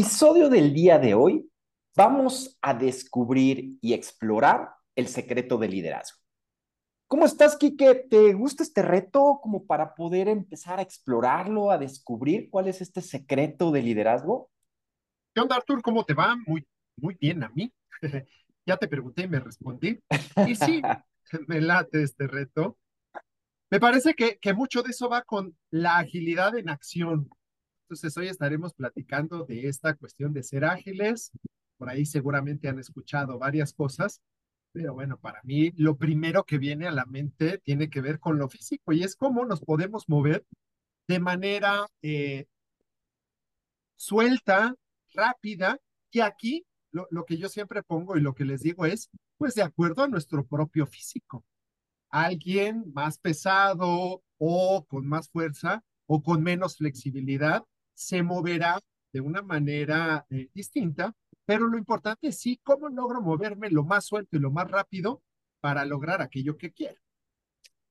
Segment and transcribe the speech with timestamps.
[0.00, 1.46] Episodio del día de hoy
[1.94, 6.16] vamos a descubrir y explorar el secreto del liderazgo.
[7.06, 8.06] ¿Cómo estás, Quique?
[8.08, 13.02] ¿Te gusta este reto como para poder empezar a explorarlo, a descubrir cuál es este
[13.02, 14.50] secreto del liderazgo?
[15.34, 15.82] ¿Qué onda, Artur?
[15.82, 16.34] ¿Cómo te va?
[16.46, 17.70] Muy, muy bien a mí.
[18.64, 20.02] ya te pregunté y me respondí.
[20.46, 20.80] Y sí,
[21.46, 22.78] me late este reto.
[23.68, 27.28] Me parece que, que mucho de eso va con la agilidad en acción.
[27.90, 31.32] Entonces, hoy estaremos platicando de esta cuestión de ser ágiles.
[31.76, 34.22] Por ahí seguramente han escuchado varias cosas,
[34.70, 38.38] pero bueno, para mí lo primero que viene a la mente tiene que ver con
[38.38, 40.46] lo físico y es cómo nos podemos mover
[41.08, 42.46] de manera eh,
[43.96, 44.76] suelta,
[45.12, 45.80] rápida.
[46.12, 49.56] Y aquí lo, lo que yo siempre pongo y lo que les digo es, pues
[49.56, 51.44] de acuerdo a nuestro propio físico.
[52.08, 57.64] Alguien más pesado o con más fuerza o con menos flexibilidad
[58.00, 58.80] se moverá
[59.12, 64.06] de una manera eh, distinta, pero lo importante es sí, cómo logro moverme lo más
[64.06, 65.22] suelto y lo más rápido
[65.60, 66.98] para lograr aquello que quiero.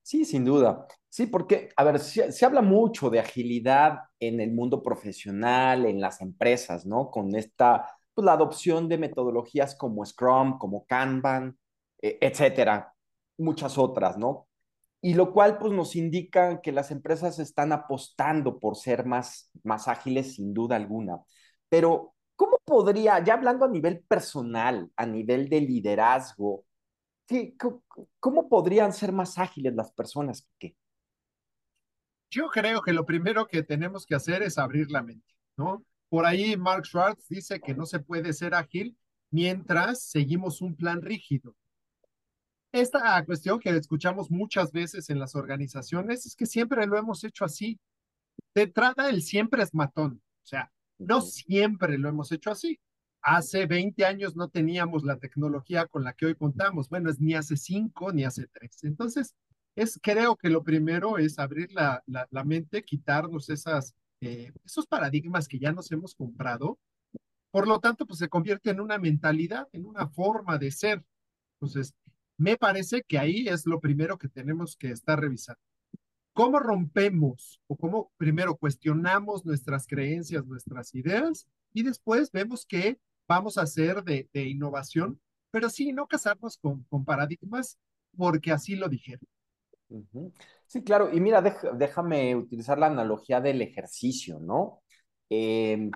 [0.02, 0.88] Sí, sin duda.
[1.08, 6.20] Sí, porque, a ver, se, habla mucho de agilidad en el mundo profesional, en las
[6.20, 7.08] empresas, ¿no?
[7.10, 11.56] Con esta, pues la adopción de metodologías como Scrum, como Kanban,
[12.02, 12.92] eh, etcétera,
[13.38, 14.48] muchas otras, ¿no?
[15.02, 19.88] Y lo cual pues nos indica que las empresas están apostando por ser más, más
[19.88, 21.20] ágiles sin duda alguna.
[21.68, 26.64] Pero, ¿cómo podría, ya hablando a nivel personal, a nivel de liderazgo,
[27.26, 27.54] ¿qué,
[28.18, 30.46] cómo podrían ser más ágiles las personas?
[30.58, 30.76] ¿Qué?
[32.30, 35.84] Yo creo que lo primero que tenemos que hacer es abrir la mente, ¿no?
[36.08, 38.96] Por ahí Mark Schwartz dice que no se puede ser ágil
[39.30, 41.56] mientras seguimos un plan rígido.
[42.72, 47.44] Esta cuestión que escuchamos muchas veces en las organizaciones es que siempre lo hemos hecho
[47.44, 47.80] así.
[48.54, 50.22] De entrada, el siempre es matón.
[50.44, 52.78] O sea, no siempre lo hemos hecho así.
[53.22, 56.88] Hace 20 años no teníamos la tecnología con la que hoy contamos.
[56.88, 58.84] Bueno, es ni hace 5 ni hace 3.
[58.84, 59.34] Entonces,
[59.74, 65.48] es, creo que lo primero es abrir la, la, mente, quitarnos esas, eh, esos paradigmas
[65.48, 66.78] que ya nos hemos comprado.
[67.50, 71.04] Por lo tanto, pues se convierte en una mentalidad, en una forma de ser.
[71.56, 71.94] Entonces,
[72.40, 75.60] me parece que ahí es lo primero que tenemos que estar revisando.
[76.32, 83.58] ¿Cómo rompemos o cómo primero cuestionamos nuestras creencias, nuestras ideas y después vemos qué vamos
[83.58, 85.20] a hacer de, innovación,
[85.50, 87.78] pero sí, no casarnos con, con paradigmas
[88.16, 89.26] porque así lo dijeron.
[90.66, 91.12] Sí, claro.
[91.12, 91.42] Y mira,
[91.74, 94.80] déjame utilizar la analogía del ejercicio, ¿no?
[95.28, 95.90] Em,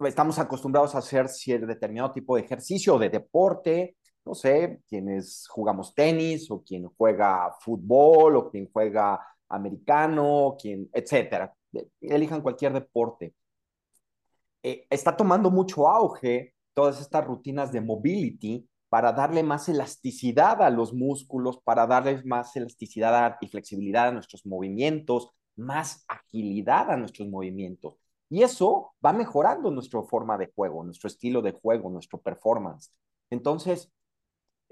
[0.00, 1.28] estamos acostumbrados a hacer
[1.66, 7.54] determinado tipo de ejercicio o de deporte, no sé, quienes jugamos tenis o quien juega
[7.60, 11.54] fútbol o quien juega americano, quien, etcétera.
[12.00, 13.34] Elijan cualquier deporte.
[14.62, 20.70] Eh, está tomando mucho auge todas estas rutinas de mobility para darle más elasticidad a
[20.70, 27.28] los músculos, para darles más elasticidad y flexibilidad a nuestros movimientos, más agilidad a nuestros
[27.28, 27.96] movimientos.
[28.28, 32.90] Y eso va mejorando nuestra forma de juego, nuestro estilo de juego, nuestro performance.
[33.30, 33.90] Entonces,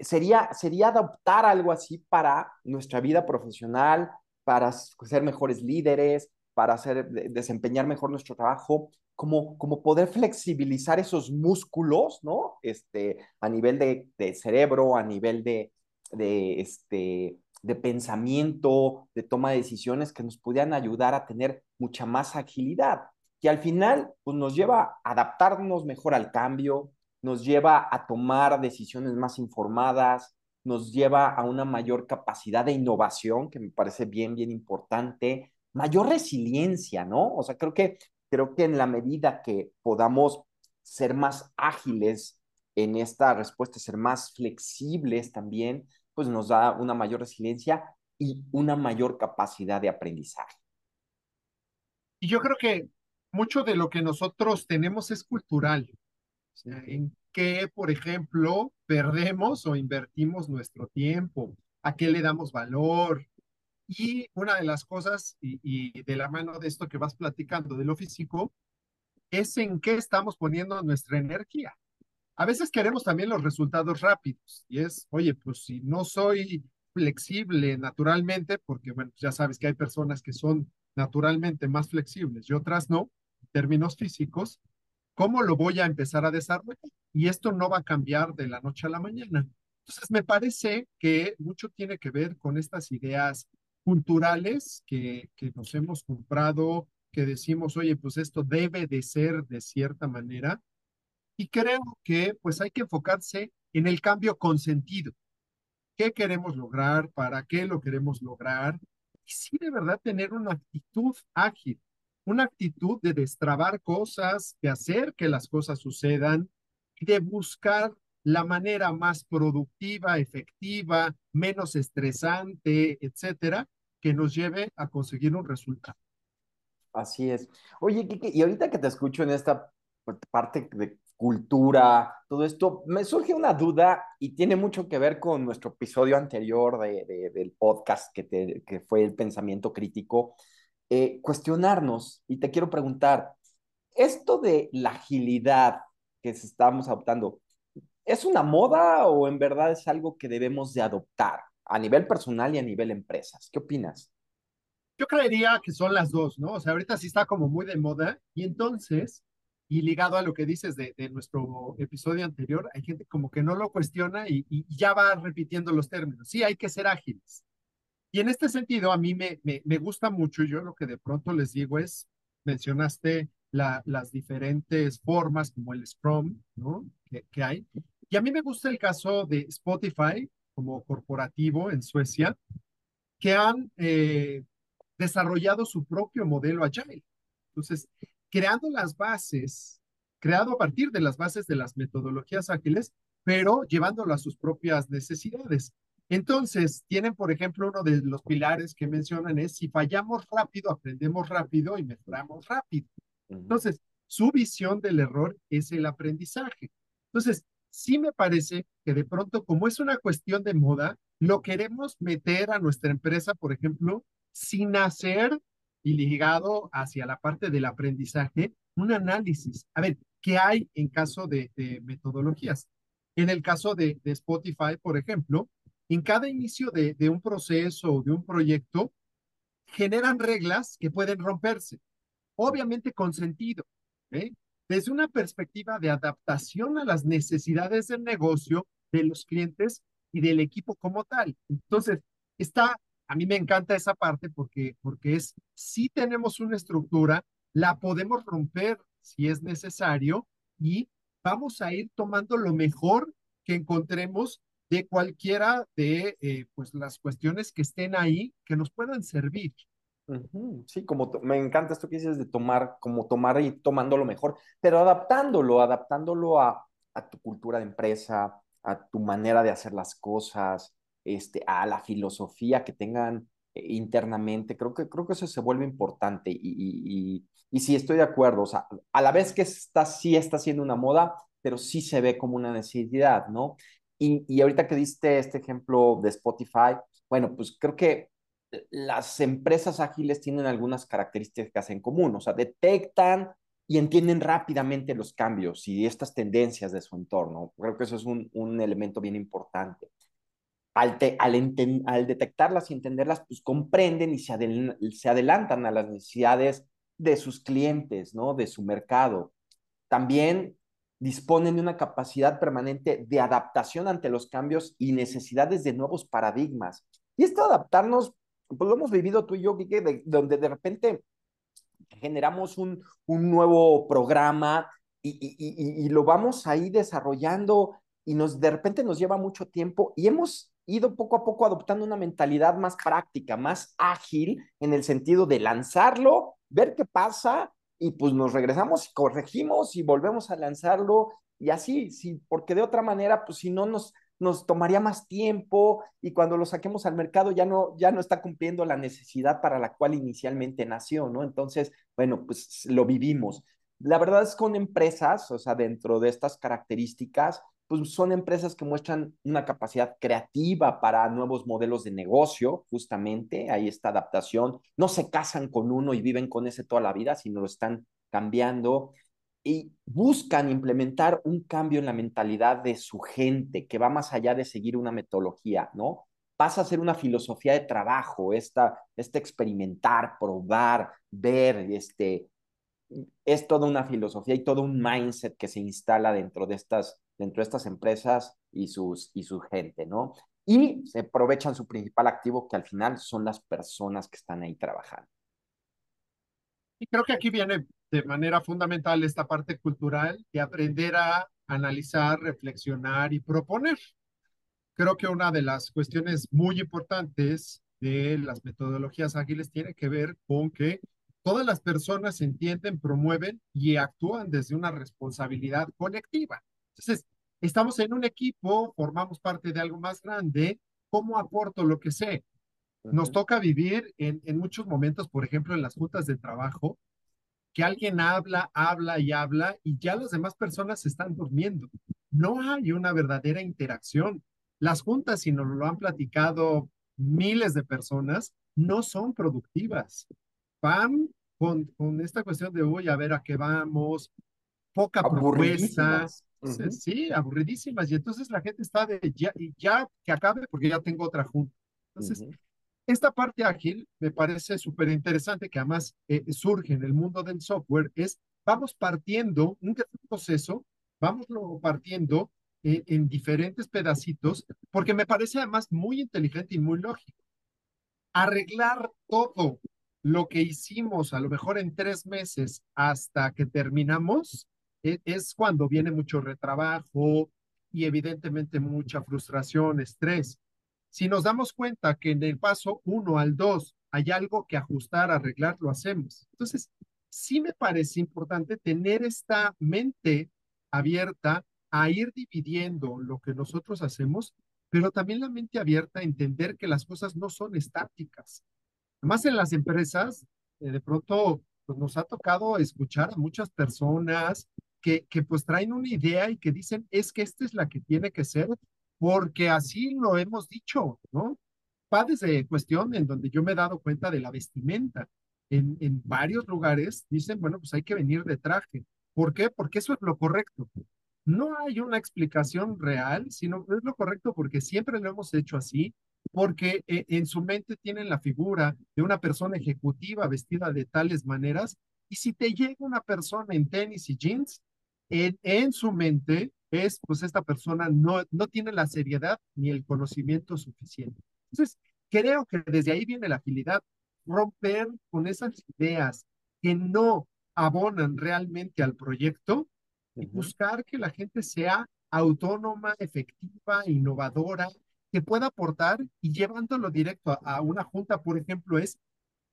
[0.01, 4.11] sería, sería adoptar algo así para nuestra vida profesional,
[4.43, 11.31] para ser mejores líderes, para hacer, desempeñar mejor nuestro trabajo, como, como poder flexibilizar esos
[11.31, 12.55] músculos, ¿no?
[12.63, 15.71] Este, a nivel de, cerebro, a nivel de,
[16.11, 22.05] de, este, de pensamiento, de toma de decisiones que nos pudieran ayudar a tener mucha
[22.05, 23.01] más agilidad,
[23.39, 28.59] que al final pues, nos lleva a adaptarnos mejor al cambio, nos lleva a tomar
[28.59, 34.35] decisiones más informadas, nos lleva a una mayor capacidad de innovación, que me parece bien,
[34.35, 37.33] bien importante, mayor resiliencia, ¿no?
[37.35, 37.97] O sea, creo que,
[38.29, 40.43] creo que en la medida que podamos
[40.83, 42.39] ser más ágiles
[42.75, 47.83] en esta respuesta, ser más flexibles también, pues nos da una mayor resiliencia
[48.17, 50.55] y una mayor capacidad de aprendizaje.
[52.19, 52.89] Y yo creo que
[53.31, 55.89] mucho de lo que nosotros tenemos es cultural
[56.65, 63.27] en qué, por ejemplo, perdemos o invertimos nuestro tiempo, a qué le damos valor.
[63.87, 67.85] Y una de las cosas, y, de la mano de esto que vas platicando de
[67.85, 68.53] lo físico,
[69.31, 71.73] es en qué estamos poniendo nuestra energía.
[72.35, 76.63] A veces queremos también los resultados rápidos y es, oye, pues si no soy
[76.93, 82.53] flexible naturalmente, porque bueno, ya sabes que hay personas que son naturalmente más flexibles y
[82.53, 83.09] otras no,
[83.41, 84.59] en términos físicos,
[85.13, 86.77] ¿Cómo lo voy a empezar a desarrollar?
[87.13, 89.47] Y esto no va a cambiar de la noche a la mañana.
[89.85, 93.47] Entonces, me parece que mucho tiene que ver con estas ideas
[93.83, 99.61] culturales que, que nos hemos comprado que decimos, oye, pues esto debe de ser de
[99.61, 100.61] cierta manera.
[101.37, 105.11] Y creo que pues hay que enfocarse en el cambio con sentido.
[105.97, 107.09] ¿Qué queremos lograr?
[107.11, 108.79] ¿Para qué lo queremos lograr?
[109.25, 111.79] Y sí, de verdad, tener una actitud ágil,
[112.25, 116.49] una actitud de destrabar cosas, de hacer que las cosas sucedan,
[116.99, 123.67] de buscar la manera más productiva, efectiva, menos estresante, etcétera,
[123.99, 125.97] que nos lleve a conseguir un resultado.
[126.93, 127.49] Así es.
[127.79, 129.71] Oye, Kike, y ahorita que te escucho en esta
[130.29, 135.45] parte de cultura, todo esto, me surge una duda y tiene mucho que ver con
[135.45, 140.35] nuestro episodio anterior de, del podcast que, te, que fue el pensamiento crítico.
[140.93, 143.31] Eh, cuestionarnos, y te quiero preguntar,
[143.95, 145.79] esto de la agilidad
[146.21, 147.39] que estamos adoptando,
[148.03, 152.53] ¿es una moda o en verdad es algo que debemos de adoptar a nivel personal
[152.53, 153.49] y a nivel empresas?
[153.53, 154.11] ¿Qué opinas?
[154.97, 156.55] Yo creería que son las dos, ¿no?
[156.55, 159.23] O sea, ahorita sí está como muy de moda y entonces,
[159.69, 163.43] y ligado a lo que dices de, de nuestro episodio anterior, hay gente como que
[163.43, 166.27] no lo cuestiona y, y, ya va repitiendo los términos.
[166.27, 167.45] Sí, hay que ser ágiles.
[168.11, 170.97] Y en este sentido, a mí me, me, me gusta mucho, yo lo que de
[170.97, 172.07] pronto les digo es,
[172.43, 176.85] mencionaste la, las diferentes formas como el Scrum, ¿no?
[177.05, 177.65] Que, que hay.
[178.09, 182.37] Y a mí me gusta el caso de Spotify como corporativo en Suecia,
[183.19, 184.43] que han eh,
[184.97, 187.03] desarrollado su propio modelo Agile.
[187.51, 187.87] Entonces,
[188.29, 189.81] creando las bases,
[190.19, 192.93] creado a partir de las bases de las metodologías ágiles,
[193.23, 195.73] pero llevándolo a sus propias necesidades.
[196.11, 201.29] Entonces, tienen, por ejemplo, uno de los pilares que mencionan es, si fallamos rápido, aprendemos
[201.29, 202.85] rápido y mejoramos rápido.
[203.29, 206.69] Entonces, su visión del error es el aprendizaje.
[207.13, 211.95] Entonces, sí me parece que de pronto, como es una cuestión de moda, lo queremos
[212.01, 214.03] meter a nuestra empresa, por ejemplo,
[214.33, 215.39] sin hacer
[215.81, 219.65] y ligado hacia la parte del aprendizaje, un análisis.
[219.73, 222.67] A ver, ¿qué hay en caso de, de metodologías?
[223.15, 225.49] En el caso de, de, Spotify, por ejemplo,
[225.93, 228.93] en cada inicio de, de un proceso o de un proyecto,
[229.65, 231.79] generan reglas que pueden romperse,
[232.35, 233.65] obviamente con sentido,
[234.11, 234.31] ¿eh?
[234.67, 239.81] desde una perspectiva de adaptación a las necesidades del negocio, de los clientes
[240.13, 241.35] y del equipo como tal.
[241.49, 241.99] Entonces,
[242.37, 242.77] está
[243.11, 248.23] a mí me encanta esa parte porque, porque es, si tenemos una estructura, la podemos
[248.23, 250.25] romper si es necesario
[250.57, 250.87] y
[251.21, 253.13] vamos a ir tomando lo mejor
[253.43, 254.39] que encontremos
[254.71, 259.53] de cualquiera de eh, pues las cuestiones que estén ahí que nos puedan servir.
[260.65, 264.37] Sí, como me encanta esto que dices de tomar, como tomar y tomando lo mejor,
[264.61, 269.95] pero adaptándolo, adaptándolo a, a tu cultura de empresa, a tu manera de hacer las
[269.95, 274.55] cosas, este, a la filosofía que tengan eh, internamente.
[274.55, 278.43] Creo que, creo que eso se vuelve importante y, y, y, sí estoy de acuerdo.
[278.43, 282.01] O sea, a la vez que está, sí está siendo una moda, pero sí se
[282.01, 283.55] ve como una necesidad, ¿no?
[284.01, 286.75] Y, y ahorita que diste este ejemplo de Spotify,
[287.09, 288.09] bueno, pues creo que
[288.69, 293.31] las empresas ágiles tienen algunas características en común, o sea, detectan
[293.67, 297.53] y entienden rápidamente los cambios y estas tendencias de su entorno.
[297.57, 299.87] Creo que eso es un, un elemento bien importante
[300.73, 304.37] al, al, detectarlas y entenderlas, pues comprenden y se,
[304.91, 306.65] se adelantan a las necesidades
[306.97, 308.33] de sus clientes, ¿no?
[308.33, 309.33] De su mercado.
[309.89, 310.55] También
[311.01, 316.85] disponen de una capacidad permanente de adaptación ante los cambios y necesidades de nuevos paradigmas.
[317.17, 318.13] Y esto adaptarnos,
[318.47, 321.03] pues lo hemos vivido tú y yo, Kike, donde de repente
[321.89, 324.69] generamos un, un nuevo programa
[325.01, 329.47] y, y, y, y, lo vamos ahí desarrollando y nos de repente nos lleva mucho
[329.47, 334.73] tiempo y hemos ido poco a poco adoptando una mentalidad más práctica, más ágil, en
[334.73, 337.51] el sentido de lanzarlo, ver qué pasa
[337.81, 342.61] y pues nos regresamos y corregimos y volvemos a lanzarlo y así, sí, porque de
[342.61, 346.93] otra manera, pues si no nos, nos tomaría más tiempo y cuando lo saquemos al
[346.93, 351.23] mercado ya no, ya no está cumpliendo la necesidad para la cual inicialmente nació, ¿no?
[351.23, 353.43] Entonces, bueno, pues lo vivimos.
[353.79, 358.65] La verdad es con empresas, o sea, dentro de estas características, pues son empresas que
[358.65, 365.09] muestran una capacidad creativa para nuevos modelos de negocio, justamente, hay esta adaptación, no se
[365.09, 368.91] casan con uno y viven con ese toda la vida, sino lo están cambiando
[369.41, 374.35] y buscan implementar un cambio en la mentalidad de su gente que va más allá
[374.35, 376.07] de seguir una metodología, ¿no?
[376.35, 382.27] Pasa a ser una filosofía de trabajo, esta, este experimentar, probar, ver, este,
[383.23, 387.41] es toda una filosofía y todo un mindset que se instala dentro de estas dentro
[387.41, 390.15] de estas empresas y, sus, y su gente, ¿no?
[390.43, 394.55] Y se aprovechan su principal activo, que al final son las personas que están ahí
[394.55, 395.07] trabajando.
[396.79, 402.19] Y creo que aquí viene de manera fundamental esta parte cultural de aprender a analizar,
[402.19, 403.77] reflexionar y proponer.
[404.73, 410.17] Creo que una de las cuestiones muy importantes de las metodologías ágiles tiene que ver
[410.25, 410.79] con que
[411.21, 416.41] todas las personas entienden, promueven y actúan desde una responsabilidad colectiva.
[416.71, 417.05] Entonces,
[417.41, 422.23] estamos en un equipo, formamos parte de algo más grande, ¿cómo aporto lo que sé?
[422.83, 426.79] Nos toca vivir en, en muchos momentos, por ejemplo, en las juntas de trabajo,
[427.53, 431.69] que alguien habla, habla y habla y ya las demás personas están durmiendo.
[432.09, 434.23] No hay una verdadera interacción.
[434.59, 440.07] Las juntas, si nos lo han platicado miles de personas, no son productivas.
[440.61, 444.11] Van con, con esta cuestión de, uy, a ver a qué vamos,
[444.73, 446.07] poca propuesta.
[446.71, 447.91] Sí, aburridísimas.
[447.91, 451.55] Y entonces la gente está de, ya, ya que acabe porque ya tengo otra junta.
[451.93, 452.25] Entonces,
[452.87, 457.41] esta parte ágil me parece súper interesante que además eh, surge en el mundo del
[457.41, 459.75] software, es vamos partiendo un
[460.09, 460.65] proceso,
[460.99, 461.27] vamos
[461.61, 462.31] partiendo
[462.63, 467.23] eh, en diferentes pedacitos, porque me parece además muy inteligente y muy lógico.
[468.13, 469.59] Arreglar todo
[470.03, 474.47] lo que hicimos a lo mejor en tres meses hasta que terminamos,
[474.83, 477.29] es cuando viene mucho retrabajo
[477.71, 480.39] y evidentemente mucha frustración, estrés.
[480.89, 485.11] Si nos damos cuenta que en el paso 1 al 2 hay algo que ajustar,
[485.11, 486.27] arreglar, lo hacemos.
[486.33, 486.69] Entonces,
[487.09, 490.29] sí me parece importante tener esta mente
[490.71, 494.33] abierta a ir dividiendo lo que nosotros hacemos,
[494.69, 498.43] pero también la mente abierta a entender que las cosas no son estáticas.
[499.01, 500.25] Además, en las empresas,
[500.59, 504.47] eh, de pronto pues, nos ha tocado escuchar a muchas personas
[504.81, 507.79] que, que pues traen una idea y que dicen, es que esta es la que
[507.81, 508.49] tiene que ser
[508.99, 511.37] porque así lo hemos dicho, ¿no?
[511.93, 515.07] Va desde cuestión en donde yo me he dado cuenta de la vestimenta.
[515.49, 518.85] En, en varios lugares dicen, bueno, pues hay que venir de traje.
[519.13, 519.49] ¿Por qué?
[519.49, 520.69] Porque eso es lo correcto.
[521.25, 525.93] No hay una explicación real, sino es lo correcto porque siempre lo hemos hecho así,
[526.31, 531.25] porque eh, en su mente tienen la figura de una persona ejecutiva vestida de tales
[531.25, 531.77] maneras,
[532.09, 534.61] y si te llega una persona en tenis y jeans,
[535.11, 539.85] en, en su mente es, pues esta persona no, no tiene la seriedad ni el
[539.85, 541.21] conocimiento suficiente.
[541.51, 541.77] Entonces,
[542.09, 543.83] creo que desde ahí viene la agilidad,
[544.25, 546.25] romper con esas ideas
[546.61, 549.67] que no abonan realmente al proyecto
[550.15, 554.69] y buscar que la gente sea autónoma, efectiva, innovadora,
[555.11, 558.97] que pueda aportar y llevándolo directo a, a, una junta, por ejemplo, es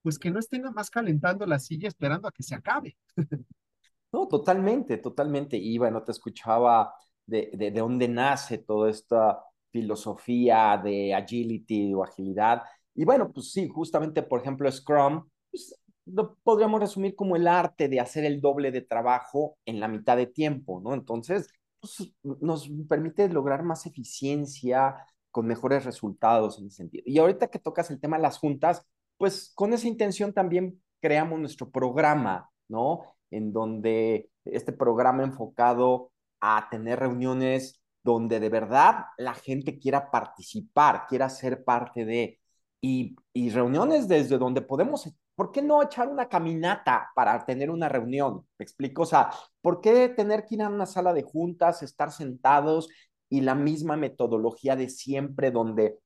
[0.02, 2.96] pues que no estén nada más calentando la silla esperando a que se acabe.
[4.12, 5.56] no, totalmente, totalmente.
[5.56, 6.94] Y bueno, te escuchaba
[7.26, 12.62] de, de, de dónde nace toda esta filosofía de agility o agilidad.
[12.94, 15.74] Y bueno, pues sí, justamente, por ejemplo, Scrum, pues,
[16.06, 20.16] lo podríamos resumir como el arte de hacer el doble de trabajo en la mitad
[20.16, 20.94] de tiempo, ¿no?
[20.94, 21.48] Entonces,
[21.80, 24.96] pues, nos permite lograr más eficiencia
[25.30, 27.04] con mejores resultados en ese sentido.
[27.06, 28.84] Y ahorita que tocas el tema de las juntas,
[29.18, 33.02] pues con esa intención también creamos nuestro programa, ¿no?
[33.30, 41.06] En donde este programa enfocado a tener reuniones donde de verdad la gente quiera participar,
[41.08, 42.38] quiera ser parte de,
[42.80, 47.88] y, y reuniones desde donde podemos, ¿por qué no echar una caminata para tener una
[47.88, 48.46] reunión?
[48.58, 49.02] ¿Me explico?
[49.02, 49.30] O sea,
[49.60, 52.88] ¿por qué tener que ir a una sala de juntas, estar sentados
[53.28, 55.98] y la misma metodología de siempre donde,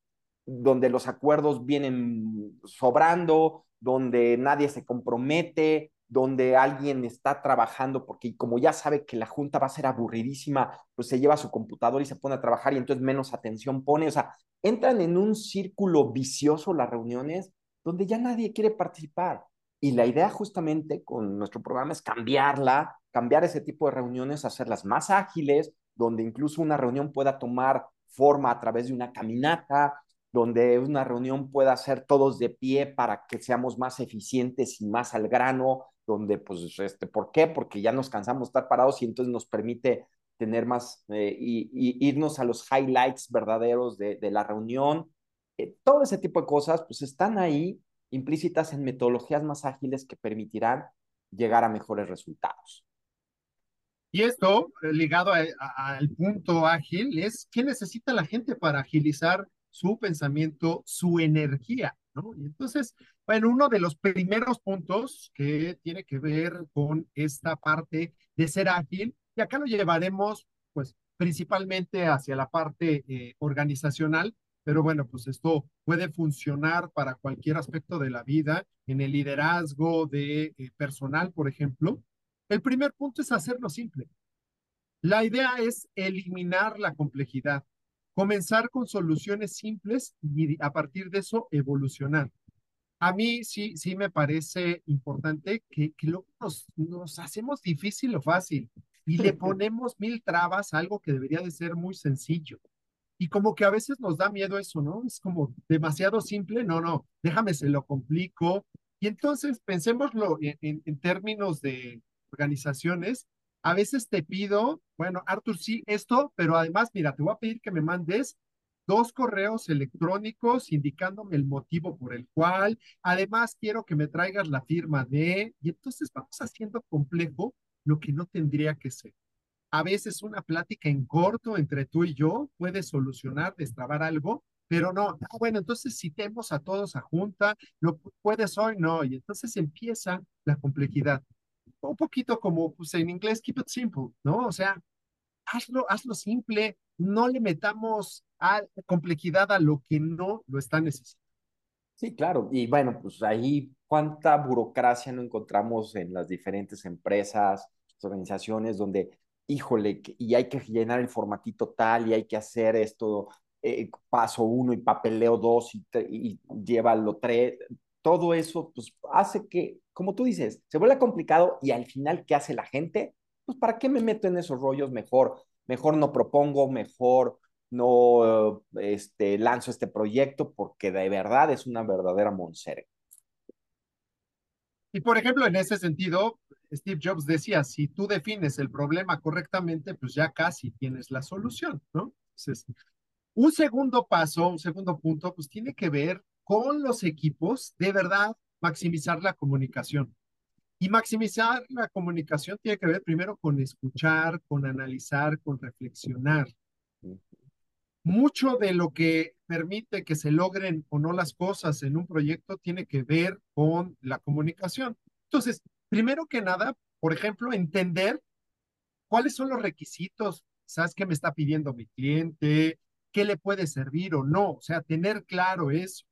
[0.44, 8.58] donde los acuerdos vienen sobrando, donde nadie se compromete, donde alguien está trabajando, porque como
[8.58, 12.04] ya sabe que la junta va a ser aburridísima, pues se lleva su computador y
[12.04, 14.08] se pone a trabajar y entonces menos atención pone.
[14.08, 19.42] O sea, entran en un círculo vicioso las reuniones donde ya nadie quiere participar.
[19.80, 24.84] Y la idea justamente con nuestro programa es cambiarla, cambiar ese tipo de reuniones, hacerlas
[24.84, 29.94] más ágiles, donde incluso una reunión pueda tomar forma a través de una caminata,
[30.30, 35.14] donde una reunión pueda ser todos de pie para que seamos más eficientes y más
[35.14, 37.46] al grano, donde, pues, este, ¿por qué?
[37.46, 40.06] Porque ya nos cansamos de estar parados y entonces nos permite
[40.36, 45.12] tener más eh, y, y, irnos a los highlights verdaderos de, de la reunión.
[45.58, 47.80] Eh, todo ese tipo de cosas, pues, están ahí
[48.10, 50.84] implícitas en metodologías más ágiles que permitirán
[51.30, 52.84] llegar a mejores resultados.
[54.10, 59.98] Y esto, eh, ligado al punto ágil, es qué necesita la gente para agilizar su
[59.98, 62.32] pensamiento, su energía, ¿no?
[62.34, 62.94] Entonces,
[63.26, 68.68] bueno, uno de los primeros puntos que tiene que ver con esta parte de ser
[68.68, 75.26] ágil, y acá lo llevaremos, pues, principalmente hacia la parte eh, organizacional, pero bueno, pues
[75.26, 81.32] esto puede funcionar para cualquier aspecto de la vida, en el liderazgo de eh, personal,
[81.32, 82.02] por ejemplo.
[82.48, 84.08] El primer punto es hacerlo simple.
[85.00, 87.64] La idea es eliminar la complejidad,
[88.14, 92.30] comenzar con soluciones simples y a partir de eso evolucionar.
[92.98, 98.22] A mí sí, sí me parece importante que, que luego nos, nos hacemos difícil o
[98.22, 98.70] fácil
[99.04, 102.60] y le ponemos mil trabas a algo que debería de ser muy sencillo.
[103.18, 105.02] Y como que a veces nos da miedo eso, ¿no?
[105.06, 108.66] Es como demasiado simple, no, no, déjame se lo complico.
[109.00, 112.02] Y entonces pensémoslo en, en, términos de
[112.32, 113.26] organizaciones.
[113.62, 117.60] A veces te pido, bueno, Arthur, sí, esto, pero además, mira, te voy a pedir
[117.60, 118.36] que me mandes
[118.86, 122.78] dos correos electrónicos indicándome el motivo por el cual.
[123.02, 127.54] Además, quiero que me traigas la firma de, y entonces vamos haciendo complejo
[127.84, 129.14] lo que no tendría que ser.
[129.70, 134.92] A veces una plática en corto entre tú y yo puede solucionar, destrabar algo, pero
[134.92, 139.56] no, ah, bueno, entonces citemos a todos a junta, lo puedes hoy, no, y entonces
[139.56, 141.22] empieza la complejidad.
[141.82, 144.46] Un poquito como pues, en inglés, keep it simple, ¿no?
[144.46, 144.80] O sea,
[145.46, 151.22] hazlo, hazlo simple, no le metamos a complejidad a lo que no lo está necesitando.
[151.94, 152.48] Sí, claro.
[152.50, 157.66] Y bueno, pues ahí cuánta burocracia no encontramos en las diferentes empresas,
[158.02, 159.10] organizaciones donde,
[159.46, 163.28] híjole, y hay que llenar el formatito tal y hay que hacer esto,
[163.62, 167.58] eh, paso uno y papeleo dos y, y llévalo tres.
[168.02, 172.34] Todo eso, pues hace que, como tú dices, se vuelva complicado y al final, ¿qué
[172.34, 173.14] hace la gente?
[173.44, 174.90] Pues, ¿para qué me meto en esos rollos?
[174.90, 177.38] Mejor, mejor no propongo, mejor
[177.70, 182.86] no este, lanzo este proyecto porque de verdad es una verdadera monserga.
[184.92, 186.38] Y por ejemplo, en ese sentido,
[186.70, 191.80] Steve Jobs decía, si tú defines el problema correctamente, pues ya casi tienes la solución,
[191.94, 192.12] ¿no?
[192.36, 192.66] Entonces,
[193.34, 198.36] un segundo paso, un segundo punto, pues tiene que ver con los equipos, de verdad,
[198.60, 200.14] maximizar la comunicación.
[200.78, 206.46] Y maximizar la comunicación tiene que ver primero con escuchar, con analizar, con reflexionar
[208.04, 212.58] mucho de lo que permite que se logren o no las cosas en un proyecto
[212.58, 214.98] tiene que ver con la comunicación.
[215.30, 218.20] Entonces, primero que nada, por ejemplo, entender
[219.08, 222.78] cuáles son los requisitos, ¿sabes qué me está pidiendo mi cliente?
[223.10, 224.52] ¿Qué le puede servir o no?
[224.52, 226.04] O sea, tener claro eso.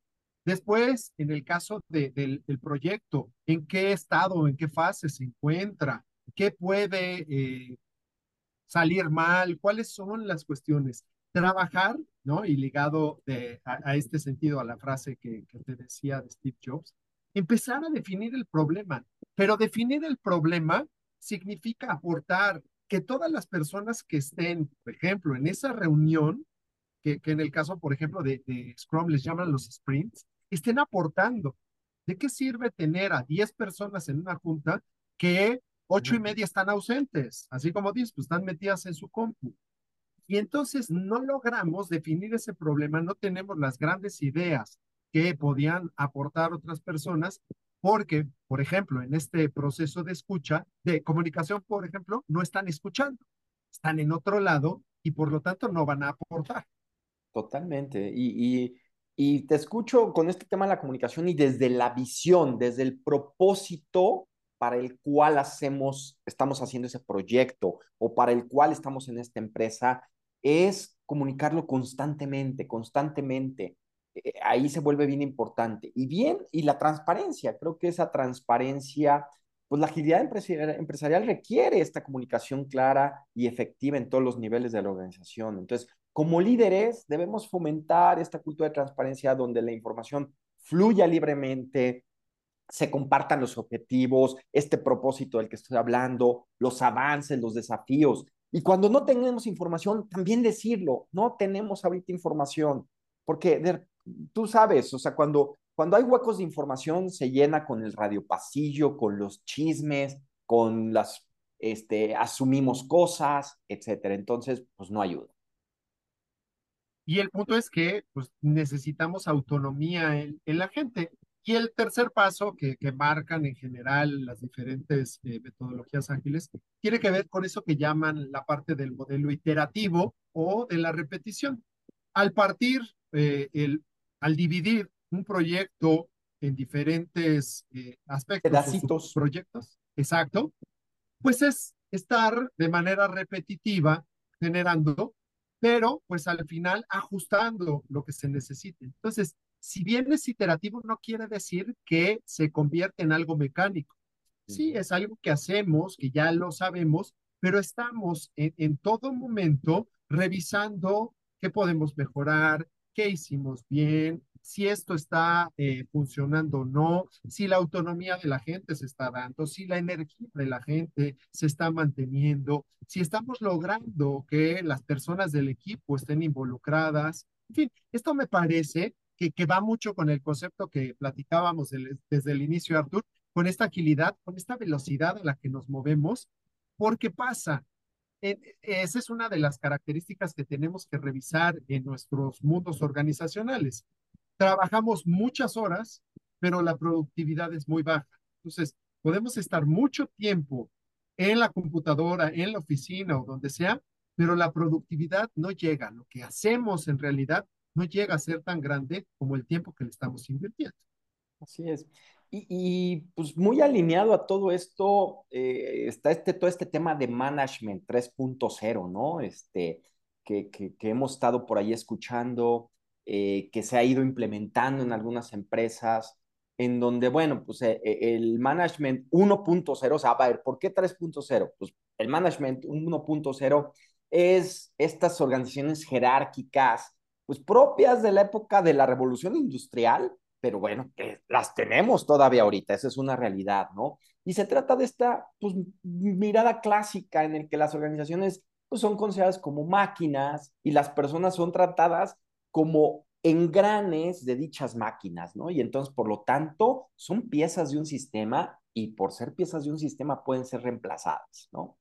[0.44, 6.04] Después, en el caso del, proyecto, ¿en qué estado, en qué fase se encuentra?
[6.34, 7.76] ¿Qué puede eh,
[8.66, 9.58] salir mal?
[9.58, 11.04] ¿Cuáles son las cuestiones?
[11.32, 12.44] trabajar, ¿no?
[12.44, 13.22] Y ligado
[13.64, 16.94] a, este sentido, a la frase que, que te decía de Steve Jobs,
[17.34, 19.04] empezar a definir el problema.
[19.34, 20.86] Pero definir el problema
[21.18, 26.44] significa aportar que todas las personas que estén, por ejemplo, en esa reunión,
[27.02, 30.78] que, que en el caso, por ejemplo, de, de, Scrum les llaman los sprints, estén
[30.78, 31.56] aportando.
[32.06, 34.82] ¿De qué sirve tener a 10 personas en una junta
[35.16, 37.46] que ocho y media están ausentes?
[37.50, 39.54] Así como dices, pues están metidas en su compu.
[40.26, 44.78] Y entonces no logramos definir ese problema, no tenemos las grandes ideas
[45.12, 47.40] que podían aportar otras personas,
[47.80, 53.24] porque, por ejemplo, en este proceso de escucha, de comunicación, por ejemplo, no están escuchando,
[53.72, 56.66] están en otro lado y por lo tanto no van a aportar.
[57.32, 58.10] Totalmente.
[58.14, 58.76] Y, y,
[59.16, 63.00] y te escucho con este tema de la comunicación y desde la visión, desde el
[63.00, 69.18] propósito para el cual hacemos, estamos haciendo ese proyecto o para el cual estamos en
[69.18, 70.02] esta empresa,
[70.42, 73.76] es comunicarlo constantemente, constantemente.
[74.14, 75.92] Eh, ahí se vuelve bien importante.
[75.94, 79.26] Y bien, y la transparencia, creo que esa transparencia,
[79.68, 84.82] pues la agilidad empresarial, requiere esta comunicación clara y efectiva en todos los niveles de
[84.82, 85.58] la organización.
[85.58, 92.04] Entonces, como líderes, debemos fomentar esta cultura de transparencia donde la información fluya libremente,
[92.68, 98.24] se compartan los objetivos, este propósito del que estoy hablando, los avances, los desafíos.
[98.52, 102.88] Y cuando no tenemos información, también decirlo, no tenemos ahorita información,
[103.24, 103.82] porque
[104.32, 108.24] tú sabes, o sea, cuando, cuando hay huecos de información, se llena con el radio
[108.24, 111.26] pasillo, con los chismes, con las,
[111.58, 114.14] este, asumimos cosas, etcétera.
[114.14, 115.28] Entonces, pues no ayuda.
[117.06, 121.10] Y el punto es que pues, necesitamos autonomía en, en la gente.
[121.42, 127.00] Y el tercer paso que, que marcan en general las diferentes eh, metodologías ágiles tiene
[127.00, 131.64] que ver con eso que llaman la parte del modelo iterativo o de la repetición.
[132.14, 132.82] Al partir,
[133.12, 133.82] eh, el,
[134.20, 136.10] al dividir un proyecto
[136.42, 140.52] en diferentes eh, aspectos, pedacitos, proyectos, exacto,
[141.22, 144.04] pues es estar de manera repetitiva
[144.38, 145.14] generando
[145.60, 148.86] pero pues al final ajustando lo que se necesite.
[148.86, 153.94] Entonces, si bien es iterativo, no quiere decir que se convierte en algo mecánico.
[154.48, 159.88] Sí, es algo que hacemos, que ya lo sabemos, pero estamos en, en todo momento
[160.08, 167.46] revisando qué podemos mejorar, qué hicimos bien, si esto está eh, funcionando o no, si
[167.46, 171.46] la autonomía de la gente se está dando, si la energía de la gente se
[171.46, 177.26] está manteniendo, si estamos logrando que las personas del equipo estén involucradas.
[177.50, 181.70] En fin, esto me parece que, que va mucho con el concepto que platicábamos
[182.08, 186.28] desde el inicio, Artur, con esta agilidad, con esta velocidad a la que nos movemos,
[186.76, 187.64] porque pasa,
[188.20, 193.86] esa es una de las características que tenemos que revisar en nuestros mundos organizacionales
[194.40, 196.02] trabajamos muchas horas,
[196.38, 198.08] pero la productividad es muy baja.
[198.38, 200.70] Entonces, podemos estar mucho tiempo
[201.18, 203.82] en la computadora, en la oficina o donde sea,
[204.14, 205.90] pero la productividad no llega.
[205.90, 209.84] Lo que hacemos en realidad no llega a ser tan grande como el tiempo que
[209.84, 210.76] le estamos invirtiendo.
[211.38, 211.86] Así es.
[212.30, 217.84] Y, pues muy alineado a todo esto eh, está este, todo este tema de management
[217.86, 219.20] 3.0, ¿no?
[219.20, 219.82] Este,
[220.24, 222.69] que, que, que, hemos estado por ahí escuchando,
[223.12, 226.16] eh, que se ha ido implementando en algunas empresas,
[226.56, 230.72] en donde, bueno, pues eh, eh, el management 1.0, o sea, a ver, ¿por qué
[230.72, 231.50] 3.0?
[231.58, 233.72] Pues el management 1.0
[234.12, 236.94] es estas organizaciones jerárquicas,
[237.26, 240.92] pues propias de la época de la revolución industrial, pero bueno,
[241.26, 243.98] las tenemos todavía ahorita, esa es una realidad, ¿no?
[244.24, 248.96] Y se trata de esta pues, mirada clásica en el que las organizaciones pues, son
[248.96, 252.16] consideradas como máquinas y las personas son tratadas
[252.50, 255.50] como engranes de dichas máquinas, ¿no?
[255.50, 259.70] Y entonces, por lo tanto, son piezas de un sistema y por ser piezas de
[259.70, 261.76] un sistema pueden ser reemplazadas, ¿no?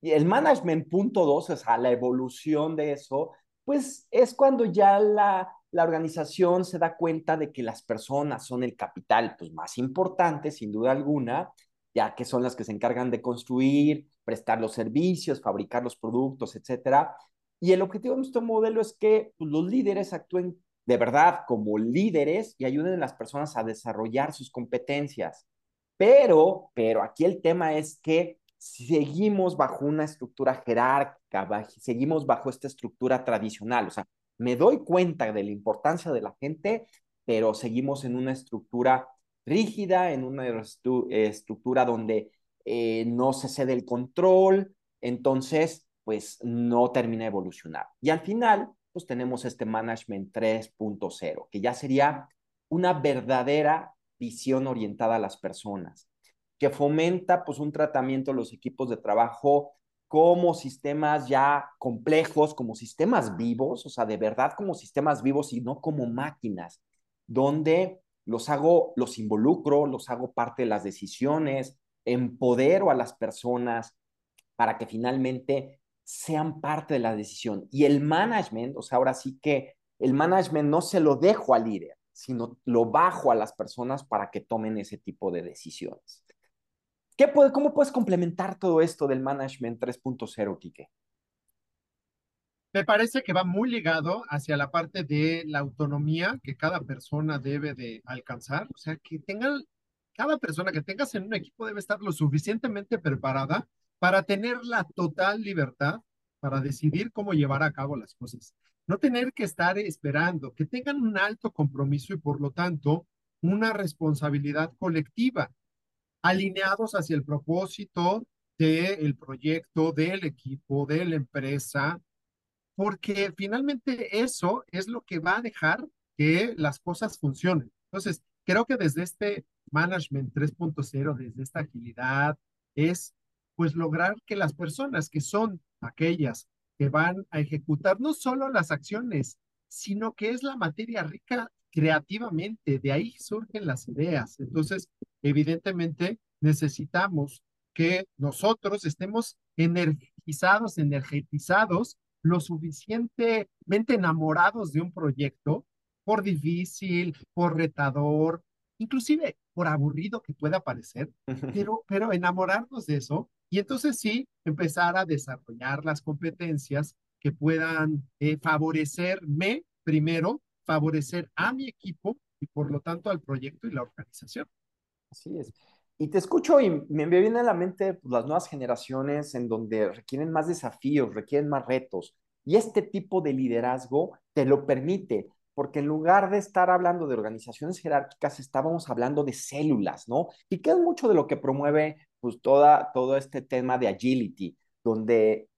[0.00, 3.32] Y el management punto dos, o sea, la evolución de eso,
[3.64, 8.62] pues es cuando ya la, la organización se da cuenta de que las personas son
[8.62, 11.50] el capital pues, más importante, sin duda alguna,
[11.94, 16.54] ya que son las que se encargan de construir, prestar los servicios, fabricar los productos,
[16.54, 17.16] etcétera,
[17.60, 21.76] y el objetivo de nuestro modelo es que pues, los líderes actúen de verdad como
[21.78, 25.46] líderes y ayuden a las personas a desarrollar sus competencias.
[25.96, 32.68] Pero, pero aquí el tema es que seguimos bajo una estructura jerárquica, seguimos bajo esta
[32.68, 33.88] estructura tradicional.
[33.88, 34.06] O sea,
[34.38, 36.86] me doy cuenta de la importancia de la gente,
[37.24, 39.08] pero seguimos en una estructura
[39.44, 40.46] rígida, en una
[41.10, 42.30] estructura donde
[42.64, 44.74] eh, no se cede el control.
[45.00, 47.86] Entonces, pues no termina de evolucionar.
[48.00, 52.30] Y al final, pues tenemos este Management 3.0, que ya sería
[52.70, 56.08] una verdadera visión orientada a las personas,
[56.58, 59.72] que fomenta pues un tratamiento de los equipos de trabajo
[60.06, 65.60] como sistemas ya complejos, como sistemas vivos, o sea, de verdad como sistemas vivos y
[65.60, 66.82] no como máquinas,
[67.26, 73.94] donde los hago, los involucro, los hago parte de las decisiones, empodero a las personas
[74.56, 77.68] para que finalmente sean parte de la decisión.
[77.70, 81.64] Y el management, o sea, ahora sí que el management no se lo dejo al
[81.64, 86.24] líder, sino lo bajo a las personas para que tomen ese tipo de decisiones.
[87.14, 90.88] ¿Qué puede, ¿Cómo puedes complementar todo esto del management 3.0, Quique?
[92.72, 97.38] Me parece que va muy ligado hacia la parte de la autonomía que cada persona
[97.38, 98.66] debe de alcanzar.
[98.74, 99.62] O sea, que tengan,
[100.14, 103.68] cada persona que tengas en un equipo debe estar lo suficientemente preparada
[103.98, 106.00] para tener la total libertad
[106.40, 108.54] para decidir cómo llevar a cabo las cosas.
[108.86, 113.06] No tener que estar esperando, que tengan un alto compromiso y por lo tanto
[113.42, 115.52] una responsabilidad colectiva,
[116.22, 118.26] alineados hacia el propósito
[118.58, 122.00] del proyecto, del equipo, de la empresa,
[122.74, 127.70] porque finalmente eso es lo que va a dejar que las cosas funcionen.
[127.90, 132.38] Entonces, creo que desde este management 3.0, desde esta agilidad,
[132.74, 133.14] es
[133.58, 138.70] pues lograr que las personas que son aquellas que van a ejecutar no solo las
[138.70, 144.38] acciones, sino que es la materia rica creativamente, de ahí surgen las ideas.
[144.38, 144.88] Entonces,
[145.22, 147.42] evidentemente, necesitamos
[147.74, 153.48] que nosotros estemos energizados, energetizados, lo suficientemente
[153.94, 155.66] enamorados de un proyecto,
[156.04, 158.40] por difícil, por retador,
[158.78, 161.10] inclusive por aburrido que pueda parecer,
[161.66, 168.08] pero, pero enamorarnos de eso y entonces sí, empezar a desarrollar las competencias que puedan
[168.20, 173.82] eh, favorecerme primero, favorecer a mi equipo y por lo tanto al proyecto y la
[173.82, 174.46] organización.
[175.10, 175.52] Así es.
[176.00, 179.92] Y te escucho y me viene a la mente pues, las nuevas generaciones en donde
[179.92, 182.14] requieren más desafíos, requieren más retos.
[182.44, 185.26] Y este tipo de liderazgo te lo permite,
[185.58, 190.28] porque en lugar de estar hablando de organizaciones jerárquicas, estábamos hablando de células, ¿no?
[190.48, 194.56] Y que es mucho de lo que promueve pues toda, todo este tema de agility,
[194.84, 195.48] donde,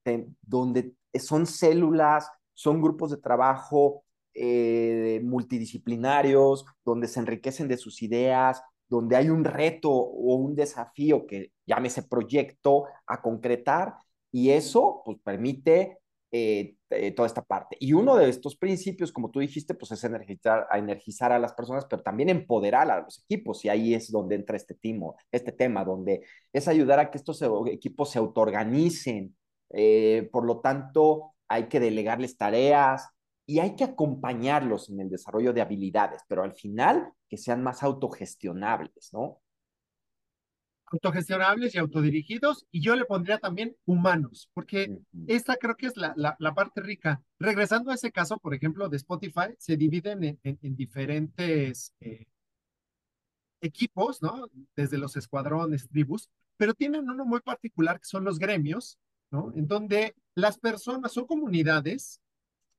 [0.41, 8.63] donde son células, son grupos de trabajo eh, multidisciplinarios, donde se enriquecen de sus ideas,
[8.89, 13.97] donde hay un reto o un desafío que llámese proyecto a concretar
[14.33, 15.99] y eso pues permite
[16.33, 17.77] eh, eh, toda esta parte.
[17.79, 21.53] Y uno de estos principios, como tú dijiste, pues es energizar a, energizar a las
[21.53, 23.65] personas, pero también empoderar a los equipos.
[23.65, 26.23] Y ahí es donde entra este, timo, este tema, donde
[26.53, 29.37] es ayudar a que estos equipos se autoorganicen.
[29.71, 33.09] Eh, por lo tanto, hay que delegarles tareas
[33.47, 37.83] y hay que acompañarlos en el desarrollo de habilidades, pero al final que sean más
[37.83, 39.41] autogestionables, ¿no?
[40.91, 44.99] Autogestionables y autodirigidos, y yo le pondría también humanos, porque
[45.29, 47.23] esta creo que es la, la, parte rica.
[47.39, 52.27] Regresando a ese caso, por ejemplo, de Spotify, se dividen en, en, diferentes eh,
[53.61, 54.47] equipos, ¿no?
[54.75, 58.99] Desde los escuadrones, tribus, pero tienen uno muy particular que son los gremios,
[59.31, 59.53] ¿no?
[59.55, 62.21] En donde las personas son comunidades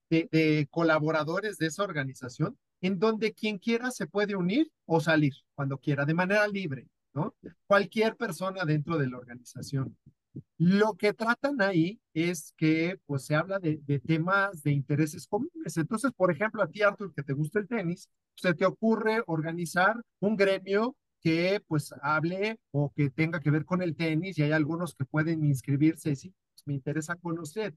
[0.10, 5.34] de, de colaboradores de esa organización, en donde quien quiera se puede unir o salir
[5.56, 6.88] cuando quiera, de manera libre.
[7.14, 7.36] ¿No?
[7.68, 9.98] Cualquier persona dentro de la organización.
[10.58, 15.76] Lo que tratan ahí es que pues se habla de, temas de intereses comunes.
[15.76, 20.02] Entonces, por ejemplo, a ti, Arthur, que te gusta el tenis, se te ocurre organizar
[20.20, 24.52] un gremio que pues hable o que tenga que ver con el tenis y hay
[24.52, 27.76] algunos que pueden inscribirse sí, pues, me interesa conocer.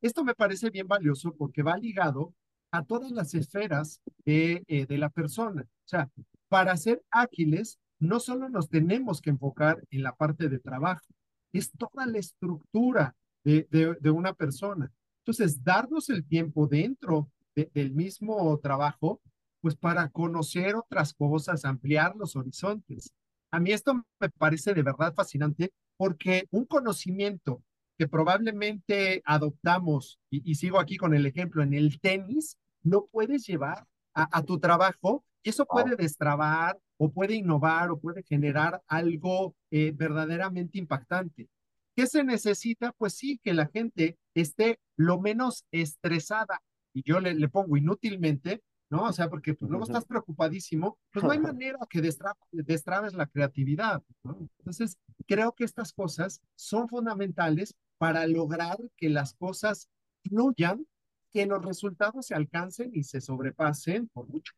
[0.00, 2.34] Esto me parece bien valioso porque va ligado
[2.70, 5.62] a todas las esferas de, eh, la persona.
[5.62, 6.08] O sea,
[6.48, 11.06] para ser ágiles no solo nos tenemos que enfocar en la parte de trabajo,
[11.52, 14.90] es toda la estructura de, de, una persona.
[15.20, 19.20] Entonces, darnos el tiempo dentro del mismo trabajo,
[19.60, 23.12] pues para conocer otras cosas, ampliar los horizontes.
[23.50, 27.62] A mí esto me parece de verdad fascinante porque un conocimiento
[27.98, 33.86] que probablemente adoptamos, y, sigo aquí con el ejemplo, en el tenis, lo puedes llevar
[34.14, 40.78] a, tu trabajo eso puede destrabar o puede innovar o puede generar algo eh, verdaderamente
[40.78, 41.48] impactante.
[41.96, 42.92] ¿Qué se necesita?
[42.92, 46.60] Pues sí, que la gente esté lo menos estresada.
[46.92, 49.04] Y yo le, le pongo inútilmente, ¿no?
[49.04, 54.02] O sea, porque pues, luego estás preocupadísimo, pues no hay manera que destrabes la creatividad,
[54.22, 54.48] ¿no?
[54.58, 59.88] Entonces, creo que estas cosas son fundamentales para lograr que las cosas
[60.24, 60.86] fluyan,
[61.30, 64.52] que los resultados se alcancen y se sobrepasen por mucho.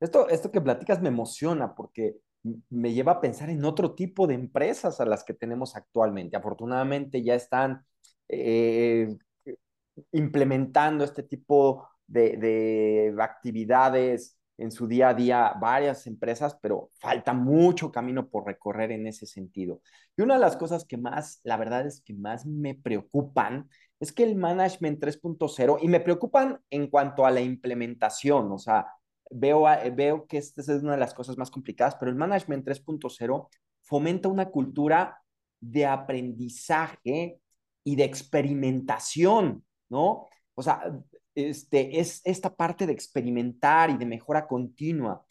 [0.00, 2.16] Esto, esto que platicas me emociona porque
[2.70, 6.36] me lleva a pensar en otro tipo de empresas a las que tenemos actualmente.
[6.36, 7.84] Afortunadamente ya están
[8.28, 9.16] eh,
[10.12, 17.32] implementando este tipo de, de, actividades en su día a día varias empresas, pero falta
[17.32, 19.80] mucho camino por recorrer en ese sentido.
[20.16, 23.68] Y una de las cosas que más, la verdad es que más me preocupan
[24.00, 28.86] es que el management 3.0, y me preocupan en cuanto a la implementación, o sea,
[29.30, 29.64] veo,
[29.94, 33.48] veo que esta es una de las cosas más complicadas, pero el Management 3.0
[33.82, 35.22] fomenta una cultura
[35.60, 37.40] de aprendizaje
[37.84, 40.26] y de experimentación, ¿no?
[40.54, 40.82] O sea,
[41.34, 45.24] este, es esta parte de experimentar y de mejora continua.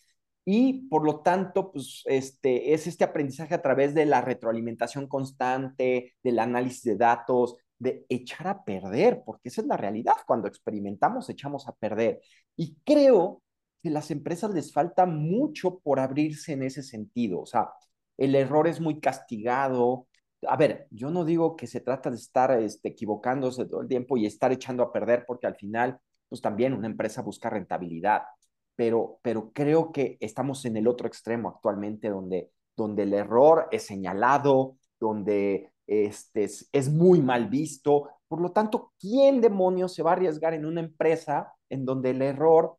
[0.45, 6.15] Y por lo tanto, pues este, es este aprendizaje a través de la retroalimentación constante,
[6.23, 10.15] del análisis de datos, de echar a perder, porque esa es la realidad.
[10.25, 12.21] Cuando experimentamos, echamos a perder.
[12.55, 13.43] Y creo
[13.81, 17.41] que las empresas les falta mucho por abrirse en ese sentido.
[17.41, 17.71] O sea,
[18.17, 20.07] el error es muy castigado.
[20.47, 24.17] A ver, yo no digo que se trata de estar este, equivocándose todo el tiempo
[24.17, 28.23] y estar echando a perder, porque al final, pues también una empresa busca rentabilidad.
[28.75, 33.85] Pero, pero creo que estamos en el otro extremo actualmente, donde, donde el error es
[33.85, 38.09] señalado, donde este, es, es muy mal visto.
[38.27, 42.21] Por lo tanto, ¿quién demonios se va a arriesgar en una empresa en donde el
[42.21, 42.78] error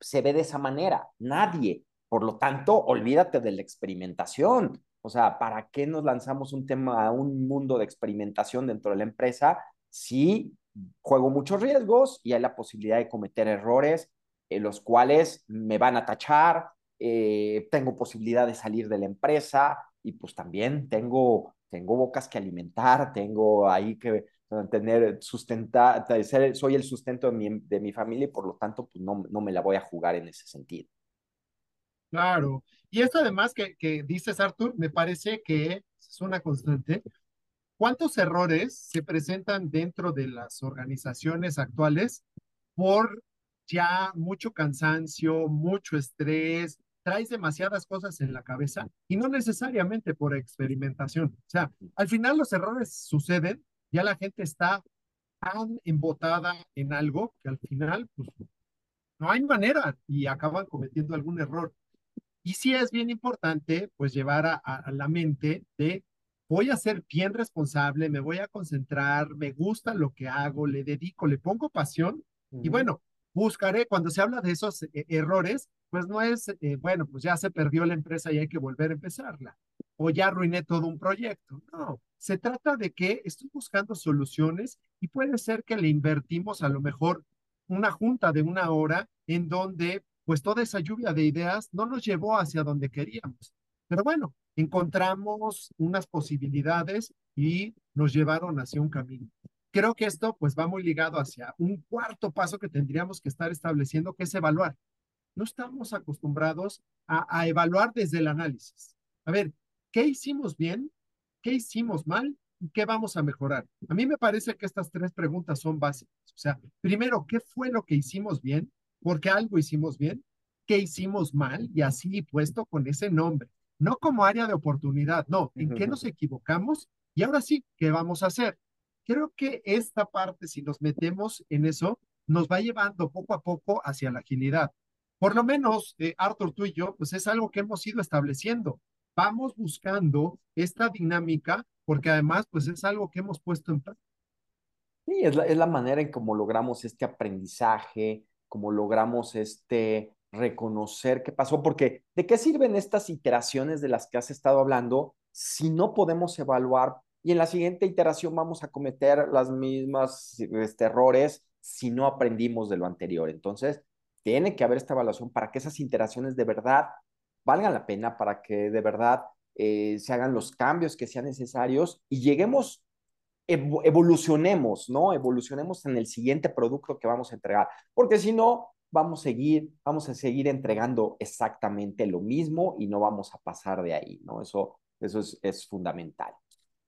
[0.00, 1.84] se ve de esa manera, nadie.
[2.08, 4.82] Por lo tanto, olvídate de la experimentación.
[5.02, 8.98] O sea, ¿para qué nos lanzamos un tema a un mundo de experimentación dentro de
[8.98, 9.58] la empresa
[9.90, 10.56] si
[11.02, 14.10] juego muchos riesgos y hay la posibilidad de cometer errores
[14.50, 19.78] en los cuales me van a tachar, eh, tengo posibilidad de salir de la empresa
[20.02, 24.26] y pues también tengo, tengo bocas que alimentar, tengo ahí que
[24.70, 26.06] tener sustentar,
[26.54, 29.40] soy el sustento de mi, de mi familia y por lo tanto pues no, no
[29.40, 30.88] me la voy a jugar en ese sentido.
[32.10, 32.62] Claro.
[32.90, 37.02] Y esto además que, que dices, Arthur, me parece que es una constante.
[37.76, 42.24] ¿Cuántos errores se presentan dentro de las organizaciones actuales
[42.74, 43.22] por
[43.66, 50.34] ya mucho cansancio, mucho estrés, traes demasiadas cosas en la cabeza y no necesariamente por
[50.34, 51.36] experimentación.
[51.36, 53.62] O sea, al final los errores suceden,
[53.94, 54.82] ya la gente está
[55.40, 58.28] tan embotada en algo que al final pues,
[59.20, 61.72] no hay manera y acaban cometiendo algún error.
[62.42, 66.04] Y sí es bien importante pues llevar a, a la mente de
[66.48, 70.82] voy a ser bien responsable, me voy a concentrar, me gusta lo que hago, le
[70.82, 72.22] dedico, le pongo pasión
[72.62, 73.00] y bueno,
[73.32, 77.36] buscaré, cuando se habla de esos eh, errores, pues no es, eh, bueno, pues ya
[77.36, 79.56] se perdió la empresa y hay que volver a empezarla,
[79.96, 81.62] o ya arruiné todo un proyecto.
[81.72, 86.68] No, se trata de que estoy buscando soluciones y puede ser que le invertimos a
[86.68, 87.24] lo mejor
[87.66, 92.04] una junta de una hora en donde pues toda esa lluvia de ideas no nos
[92.04, 93.52] llevó hacia donde queríamos.
[93.88, 99.28] Pero bueno, encontramos unas posibilidades y nos llevaron hacia un camino.
[99.70, 103.50] Creo que esto pues va muy ligado hacia un cuarto paso que tendríamos que estar
[103.50, 104.76] estableciendo, que es evaluar.
[105.34, 108.96] No estamos acostumbrados a, a evaluar desde el análisis.
[109.24, 109.52] A ver,
[109.94, 110.90] ¿qué hicimos bien?
[111.40, 112.36] ¿Qué hicimos mal?
[112.58, 113.64] ¿Y qué vamos a mejorar?
[113.88, 116.12] A mí me parece que estas tres preguntas son básicas.
[116.34, 118.72] O sea, primero, ¿qué fue lo que hicimos bien?
[119.00, 120.24] Porque algo hicimos bien.
[120.66, 121.70] ¿Qué hicimos mal?
[121.72, 123.48] Y así puesto con ese nombre.
[123.78, 125.52] No como área de oportunidad, no.
[125.54, 126.88] ¿En qué nos equivocamos?
[127.14, 128.58] Y ahora sí, ¿qué vamos a hacer?
[129.06, 133.80] creo que esta parte, si nos metemos en eso, nos va llevando poco a poco
[133.84, 134.72] hacia la agilidad.
[135.18, 138.80] Por lo menos, eh, Arthur, tú y yo, pues es algo que hemos ido estableciendo.
[139.16, 144.08] Vamos buscando esta dinámica porque además, pues es algo que hemos puesto en práctica.
[145.06, 151.22] Sí, es la, es la manera en cómo logramos este aprendizaje, cómo logramos este reconocer
[151.22, 155.70] qué pasó, porque ¿de qué sirven estas iteraciones de las que has estado hablando si
[155.70, 161.42] no podemos evaluar y en la siguiente iteración vamos a cometer las mismas este, errores
[161.60, 163.30] si no aprendimos de lo anterior.
[163.30, 163.82] Entonces,
[164.22, 166.88] tiene que haber esta evaluación para que esas iteraciones de verdad
[167.44, 172.02] valgan la pena, para que de verdad eh, se hagan los cambios que sean necesarios
[172.08, 172.84] y lleguemos,
[173.46, 175.12] evolucionemos, ¿no?
[175.12, 179.70] Evolucionemos en el siguiente producto que vamos a entregar, porque si no, vamos a seguir,
[179.84, 184.40] vamos a seguir entregando exactamente lo mismo y no vamos a pasar de ahí, ¿no?
[184.40, 186.32] Eso, eso es, es fundamental.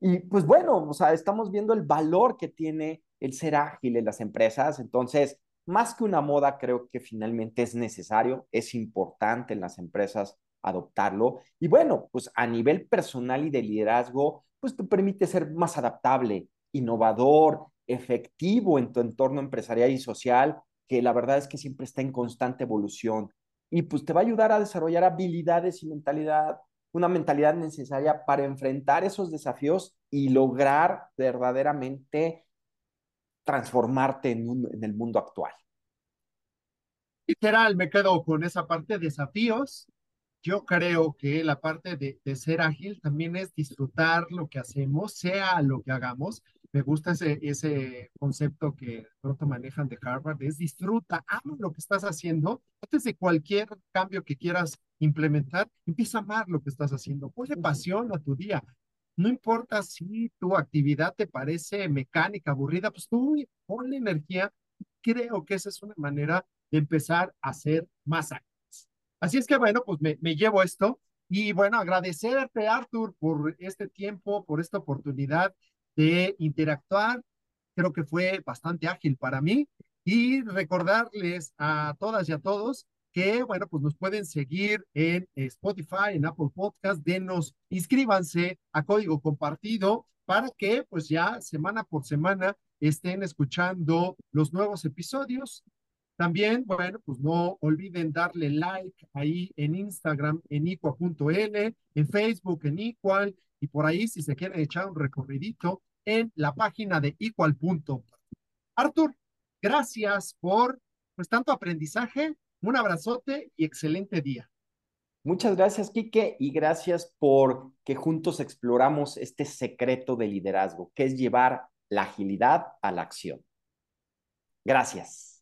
[0.00, 4.04] Y pues bueno, o sea, estamos viendo el valor que tiene el ser ágil en
[4.04, 4.78] las empresas.
[4.78, 10.38] Entonces, más que una moda, creo que finalmente es necesario, es importante en las empresas
[10.62, 11.40] adoptarlo.
[11.60, 16.48] Y bueno, pues a nivel personal y de liderazgo, pues te permite ser más adaptable,
[16.72, 22.00] innovador, efectivo en tu entorno empresarial y social, que la verdad es que siempre está
[22.02, 23.30] en constante evolución.
[23.70, 26.58] Y pues te va a ayudar a desarrollar habilidades y mentalidad
[26.96, 32.46] una mentalidad necesaria para enfrentar esos desafíos y lograr verdaderamente
[33.44, 35.52] transformarte en, un, en el mundo actual.
[37.26, 39.86] Literal, me quedo con esa parte de desafíos.
[40.46, 45.14] Yo creo que la parte de, de ser ágil también es disfrutar lo que hacemos,
[45.14, 46.40] sea lo que hagamos,
[46.72, 51.80] me gusta ese, ese concepto que pronto manejan de Harvard, es disfruta, ama lo que
[51.80, 52.62] estás haciendo.
[52.80, 57.30] Antes de cualquier cambio que quieras implementar, empieza a amar lo que estás haciendo.
[57.30, 58.62] Ponle pasión a tu día.
[59.16, 63.34] No importa si tu actividad te parece mecánica, aburrida, pues tú
[63.66, 64.52] ponle energía.
[65.00, 68.55] Creo que esa es una manera de empezar a ser más ágiles.
[69.20, 73.88] Así es que bueno, pues me, me llevo esto y bueno, agradecerte, Arthur, por este
[73.88, 75.54] tiempo, por esta oportunidad
[75.96, 77.22] de interactuar.
[77.74, 79.68] Creo que fue bastante ágil para mí
[80.04, 86.12] y recordarles a todas y a todos que, bueno, pues nos pueden seguir en Spotify,
[86.12, 92.56] en Apple Podcast, denos, inscríbanse a código compartido para que pues ya semana por semana
[92.78, 95.64] estén escuchando los nuevos episodios.
[96.16, 102.78] También, bueno, pues no olviden darle like ahí en Instagram en icua.l, en Facebook en
[102.78, 107.56] Equal, y por ahí si se quieren echar un recorridito en la página de Equal.
[108.76, 109.14] Arthur,
[109.60, 110.80] gracias por
[111.14, 114.50] pues tanto aprendizaje, un abrazote y excelente día.
[115.24, 121.16] Muchas gracias, Quique, y gracias por que juntos exploramos este secreto de liderazgo, que es
[121.16, 123.44] llevar la agilidad a la acción.
[124.64, 125.35] Gracias.